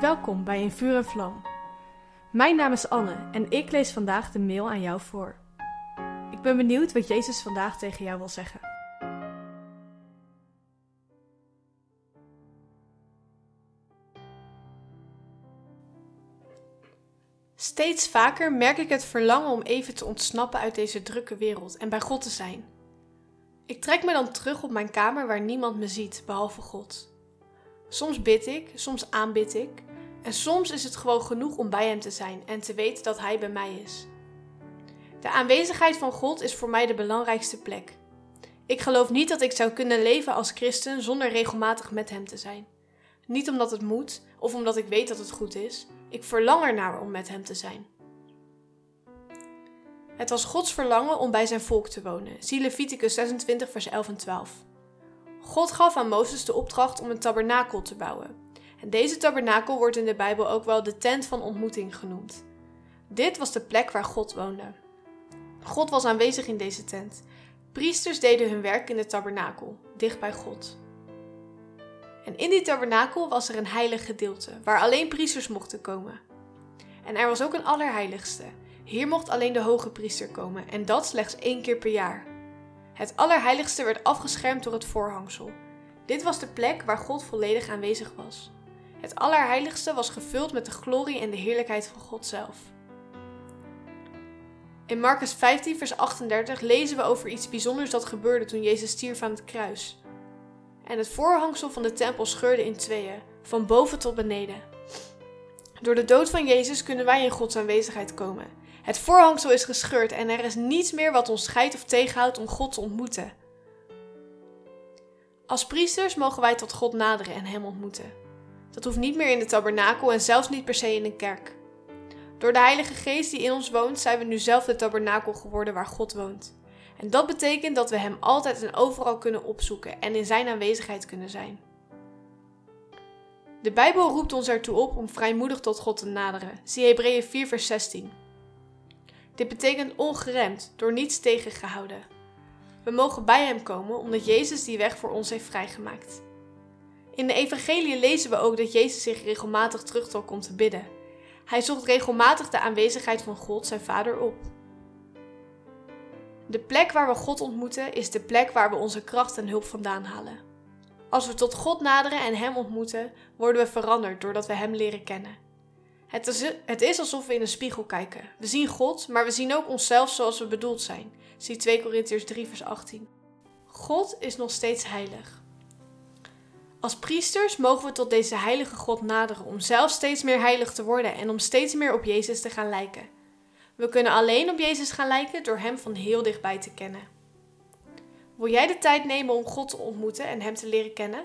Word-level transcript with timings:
Welkom 0.00 0.44
bij 0.44 0.62
In 0.62 0.70
Vuur 0.70 0.96
en 0.96 1.04
Vlam. 1.04 1.42
Mijn 2.32 2.56
naam 2.56 2.72
is 2.72 2.88
Anne 2.88 3.28
en 3.32 3.50
ik 3.50 3.70
lees 3.70 3.92
vandaag 3.92 4.30
de 4.30 4.38
mail 4.38 4.70
aan 4.70 4.80
jou 4.80 5.00
voor. 5.00 5.36
Ik 6.30 6.40
ben 6.42 6.56
benieuwd 6.56 6.92
wat 6.92 7.08
Jezus 7.08 7.42
vandaag 7.42 7.78
tegen 7.78 8.04
jou 8.04 8.18
wil 8.18 8.28
zeggen. 8.28 8.60
Steeds 17.54 18.08
vaker 18.08 18.52
merk 18.52 18.78
ik 18.78 18.88
het 18.88 19.04
verlangen 19.04 19.50
om 19.50 19.62
even 19.62 19.94
te 19.94 20.04
ontsnappen 20.04 20.60
uit 20.60 20.74
deze 20.74 21.02
drukke 21.02 21.36
wereld 21.36 21.76
en 21.76 21.88
bij 21.88 22.00
God 22.00 22.22
te 22.22 22.30
zijn. 22.30 22.64
Ik 23.66 23.80
trek 23.80 24.04
me 24.04 24.12
dan 24.12 24.32
terug 24.32 24.62
op 24.62 24.70
mijn 24.70 24.90
kamer 24.90 25.26
waar 25.26 25.40
niemand 25.40 25.76
me 25.76 25.88
ziet, 25.88 26.22
behalve 26.26 26.60
God. 26.60 27.13
Soms 27.94 28.22
bid 28.22 28.46
ik, 28.46 28.70
soms 28.74 29.10
aanbid 29.10 29.54
ik, 29.54 29.82
en 30.22 30.32
soms 30.32 30.70
is 30.70 30.84
het 30.84 30.96
gewoon 30.96 31.22
genoeg 31.22 31.56
om 31.56 31.70
bij 31.70 31.88
Hem 31.88 32.00
te 32.00 32.10
zijn 32.10 32.42
en 32.46 32.60
te 32.60 32.74
weten 32.74 33.04
dat 33.04 33.18
Hij 33.18 33.38
bij 33.38 33.48
mij 33.48 33.74
is. 33.84 34.06
De 35.20 35.30
aanwezigheid 35.30 35.96
van 35.96 36.12
God 36.12 36.42
is 36.42 36.54
voor 36.54 36.68
mij 36.68 36.86
de 36.86 36.94
belangrijkste 36.94 37.58
plek. 37.58 37.96
Ik 38.66 38.80
geloof 38.80 39.10
niet 39.10 39.28
dat 39.28 39.40
ik 39.40 39.52
zou 39.52 39.70
kunnen 39.70 40.02
leven 40.02 40.34
als 40.34 40.50
christen 40.50 41.02
zonder 41.02 41.30
regelmatig 41.30 41.90
met 41.90 42.10
Hem 42.10 42.26
te 42.26 42.36
zijn. 42.36 42.66
Niet 43.26 43.48
omdat 43.48 43.70
het 43.70 43.82
moet 43.82 44.22
of 44.38 44.54
omdat 44.54 44.76
ik 44.76 44.86
weet 44.86 45.08
dat 45.08 45.18
het 45.18 45.30
goed 45.30 45.54
is. 45.54 45.86
Ik 46.08 46.24
verlang 46.24 46.64
ernaar 46.64 47.00
om 47.00 47.10
met 47.10 47.28
Hem 47.28 47.44
te 47.44 47.54
zijn. 47.54 47.86
Het 50.16 50.30
was 50.30 50.44
Gods 50.44 50.72
verlangen 50.72 51.18
om 51.18 51.30
bij 51.30 51.46
zijn 51.46 51.60
volk 51.60 51.88
te 51.88 52.02
wonen. 52.02 52.36
Zie 52.38 52.60
Leviticus 52.60 53.14
26, 53.14 53.70
vers 53.70 53.88
11 53.88 54.08
en 54.08 54.16
12. 54.16 54.50
God 55.44 55.72
gaf 55.72 55.96
aan 55.96 56.08
Mozes 56.08 56.44
de 56.44 56.54
opdracht 56.54 57.00
om 57.00 57.10
een 57.10 57.18
tabernakel 57.18 57.82
te 57.82 57.94
bouwen. 57.94 58.36
En 58.80 58.90
deze 58.90 59.16
tabernakel 59.16 59.78
wordt 59.78 59.96
in 59.96 60.04
de 60.04 60.14
Bijbel 60.14 60.50
ook 60.50 60.64
wel 60.64 60.82
de 60.82 60.98
tent 60.98 61.26
van 61.26 61.42
ontmoeting 61.42 61.96
genoemd. 61.96 62.44
Dit 63.08 63.38
was 63.38 63.52
de 63.52 63.60
plek 63.60 63.90
waar 63.90 64.04
God 64.04 64.34
woonde. 64.34 64.72
God 65.62 65.90
was 65.90 66.04
aanwezig 66.04 66.46
in 66.46 66.56
deze 66.56 66.84
tent. 66.84 67.22
Priesters 67.72 68.20
deden 68.20 68.50
hun 68.50 68.60
werk 68.60 68.90
in 68.90 68.96
de 68.96 69.06
tabernakel, 69.06 69.76
dicht 69.96 70.20
bij 70.20 70.32
God. 70.32 70.76
En 72.24 72.36
in 72.36 72.50
die 72.50 72.62
tabernakel 72.62 73.28
was 73.28 73.48
er 73.48 73.56
een 73.56 73.66
heilig 73.66 74.06
gedeelte, 74.06 74.50
waar 74.64 74.80
alleen 74.80 75.08
priesters 75.08 75.48
mochten 75.48 75.80
komen. 75.80 76.20
En 77.04 77.16
er 77.16 77.28
was 77.28 77.42
ook 77.42 77.54
een 77.54 77.64
allerheiligste. 77.64 78.44
Hier 78.84 79.08
mocht 79.08 79.28
alleen 79.28 79.52
de 79.52 79.60
hoge 79.60 79.90
priester 79.90 80.28
komen, 80.28 80.68
en 80.68 80.84
dat 80.84 81.06
slechts 81.06 81.36
één 81.36 81.62
keer 81.62 81.76
per 81.76 81.90
jaar. 81.90 82.33
Het 82.94 83.12
allerheiligste 83.16 83.84
werd 83.84 84.04
afgeschermd 84.04 84.62
door 84.62 84.72
het 84.72 84.84
voorhangsel. 84.84 85.50
Dit 86.06 86.22
was 86.22 86.38
de 86.38 86.46
plek 86.46 86.82
waar 86.82 86.98
God 86.98 87.24
volledig 87.24 87.68
aanwezig 87.68 88.12
was. 88.16 88.50
Het 89.00 89.14
allerheiligste 89.14 89.94
was 89.94 90.10
gevuld 90.10 90.52
met 90.52 90.64
de 90.64 90.70
glorie 90.70 91.20
en 91.20 91.30
de 91.30 91.36
heerlijkheid 91.36 91.86
van 91.86 92.00
God 92.00 92.26
zelf. 92.26 92.56
In 94.86 95.00
Marcus 95.00 95.32
15, 95.32 95.78
vers 95.78 95.96
38 95.96 96.60
lezen 96.60 96.96
we 96.96 97.02
over 97.02 97.28
iets 97.28 97.48
bijzonders 97.48 97.90
dat 97.90 98.04
gebeurde 98.04 98.44
toen 98.44 98.62
Jezus 98.62 98.90
stierf 98.90 99.22
aan 99.22 99.30
het 99.30 99.44
kruis. 99.44 100.02
En 100.84 100.98
het 100.98 101.08
voorhangsel 101.08 101.70
van 101.70 101.82
de 101.82 101.92
tempel 101.92 102.26
scheurde 102.26 102.64
in 102.64 102.76
tweeën, 102.76 103.22
van 103.42 103.66
boven 103.66 103.98
tot 103.98 104.14
beneden. 104.14 104.62
Door 105.80 105.94
de 105.94 106.04
dood 106.04 106.30
van 106.30 106.46
Jezus 106.46 106.82
kunnen 106.82 107.04
wij 107.04 107.24
in 107.24 107.30
Gods 107.30 107.56
aanwezigheid 107.56 108.14
komen. 108.14 108.46
Het 108.84 108.98
voorhangsel 108.98 109.52
is 109.52 109.64
gescheurd 109.64 110.12
en 110.12 110.28
er 110.28 110.44
is 110.44 110.54
niets 110.54 110.92
meer 110.92 111.12
wat 111.12 111.28
ons 111.28 111.44
scheidt 111.44 111.74
of 111.74 111.84
tegenhoudt 111.84 112.38
om 112.38 112.46
God 112.46 112.72
te 112.72 112.80
ontmoeten. 112.80 113.32
Als 115.46 115.66
priesters 115.66 116.14
mogen 116.14 116.40
wij 116.40 116.54
tot 116.54 116.72
God 116.72 116.92
naderen 116.92 117.34
en 117.34 117.44
Hem 117.44 117.64
ontmoeten. 117.64 118.12
Dat 118.70 118.84
hoeft 118.84 118.96
niet 118.96 119.16
meer 119.16 119.30
in 119.30 119.38
de 119.38 119.44
tabernakel 119.44 120.12
en 120.12 120.20
zelfs 120.20 120.48
niet 120.48 120.64
per 120.64 120.74
se 120.74 120.94
in 120.94 121.04
een 121.04 121.16
kerk. 121.16 121.56
Door 122.38 122.52
de 122.52 122.58
Heilige 122.58 122.94
Geest 122.94 123.30
die 123.30 123.42
in 123.42 123.52
ons 123.52 123.70
woont, 123.70 123.98
zijn 123.98 124.18
we 124.18 124.24
nu 124.24 124.38
zelf 124.38 124.64
de 124.64 124.76
tabernakel 124.76 125.32
geworden 125.32 125.74
waar 125.74 125.86
God 125.86 126.12
woont. 126.12 126.54
En 126.96 127.10
dat 127.10 127.26
betekent 127.26 127.76
dat 127.76 127.90
we 127.90 127.98
Hem 127.98 128.16
altijd 128.20 128.62
en 128.62 128.74
overal 128.74 129.18
kunnen 129.18 129.44
opzoeken 129.44 130.00
en 130.00 130.14
in 130.14 130.26
Zijn 130.26 130.48
aanwezigheid 130.48 131.06
kunnen 131.06 131.30
zijn. 131.30 131.60
De 133.62 133.72
Bijbel 133.72 134.10
roept 134.10 134.32
ons 134.32 134.48
ertoe 134.48 134.76
op 134.76 134.96
om 134.96 135.08
vrijmoedig 135.08 135.60
tot 135.60 135.78
God 135.78 135.96
te 135.96 136.06
naderen. 136.06 136.60
Zie 136.64 136.86
Hebreeën 136.86 137.22
4, 137.22 137.46
vers 137.46 137.66
16. 137.66 138.23
Dit 139.34 139.48
betekent 139.48 139.92
ongeremd, 139.96 140.72
door 140.76 140.92
niets 140.92 141.20
tegengehouden. 141.20 142.02
We 142.84 142.90
mogen 142.90 143.24
bij 143.24 143.44
Hem 143.44 143.62
komen 143.62 143.98
omdat 143.98 144.26
Jezus 144.26 144.64
die 144.64 144.78
weg 144.78 144.96
voor 144.96 145.10
ons 145.10 145.30
heeft 145.30 145.44
vrijgemaakt. 145.44 146.22
In 147.14 147.26
de 147.26 147.32
Evangelie 147.32 147.98
lezen 147.98 148.30
we 148.30 148.36
ook 148.36 148.56
dat 148.56 148.72
Jezus 148.72 149.02
zich 149.02 149.24
regelmatig 149.24 149.82
terugtrok 149.82 150.30
om 150.30 150.40
te 150.40 150.54
bidden. 150.54 150.86
Hij 151.44 151.60
zocht 151.60 151.84
regelmatig 151.84 152.48
de 152.48 152.60
aanwezigheid 152.60 153.22
van 153.22 153.36
God, 153.36 153.66
zijn 153.66 153.80
Vader, 153.80 154.18
op. 154.20 154.34
De 156.46 156.58
plek 156.58 156.92
waar 156.92 157.08
we 157.08 157.14
God 157.14 157.40
ontmoeten 157.40 157.92
is 157.92 158.10
de 158.10 158.20
plek 158.20 158.50
waar 158.50 158.70
we 158.70 158.76
onze 158.76 159.04
kracht 159.04 159.38
en 159.38 159.48
hulp 159.48 159.64
vandaan 159.64 160.04
halen. 160.04 160.38
Als 161.10 161.26
we 161.26 161.34
tot 161.34 161.54
God 161.54 161.80
naderen 161.80 162.20
en 162.20 162.36
Hem 162.36 162.56
ontmoeten, 162.56 163.12
worden 163.36 163.62
we 163.62 163.70
veranderd 163.70 164.20
doordat 164.20 164.46
we 164.46 164.52
Hem 164.52 164.74
leren 164.74 165.04
kennen. 165.04 165.43
Het 166.64 166.82
is, 166.82 166.98
alsof 166.98 167.26
we 167.26 167.34
in 167.34 167.40
een 167.40 167.48
spiegel 167.48 167.84
kijken. 167.84 168.20
We 168.38 168.46
zien 168.46 168.66
God, 168.66 169.08
maar 169.08 169.24
we 169.24 169.30
zien 169.30 169.54
ook 169.54 169.68
onszelf 169.68 170.10
zoals 170.10 170.38
we 170.38 170.46
bedoeld 170.46 170.82
zijn. 170.82 171.12
Zie 171.36 171.56
2 171.56 171.82
Korintiërs 171.82 172.24
3 172.24 172.46
vers 172.46 172.62
18. 172.62 173.08
God 173.66 174.16
is 174.18 174.36
nog 174.36 174.50
steeds 174.50 174.88
heilig. 174.88 175.42
Als 176.80 176.96
priesters 176.96 177.56
mogen 177.56 177.86
we 177.86 177.92
tot 177.92 178.10
deze 178.10 178.36
heilige 178.36 178.74
God 178.74 179.02
naderen 179.02 179.44
om 179.44 179.60
zelf 179.60 179.90
steeds 179.90 180.22
meer 180.22 180.40
heilig 180.40 180.72
te 180.72 180.84
worden 180.84 181.14
en 181.14 181.30
om 181.30 181.38
steeds 181.38 181.74
meer 181.74 181.94
op 181.94 182.04
Jezus 182.04 182.40
te 182.40 182.50
gaan 182.50 182.68
lijken. 182.68 183.08
We 183.74 183.88
kunnen 183.88 184.12
alleen 184.12 184.50
op 184.50 184.58
Jezus 184.58 184.90
gaan 184.90 185.08
lijken 185.08 185.42
door 185.42 185.58
Hem 185.58 185.78
van 185.78 185.94
heel 185.94 186.22
dichtbij 186.22 186.58
te 186.58 186.70
kennen. 186.70 187.08
Wil 188.36 188.48
jij 188.48 188.66
de 188.66 188.78
tijd 188.78 189.04
nemen 189.04 189.34
om 189.34 189.44
God 189.44 189.68
te 189.68 189.76
ontmoeten 189.76 190.26
en 190.26 190.40
Hem 190.40 190.54
te 190.54 190.66
leren 190.66 190.92
kennen? 190.92 191.24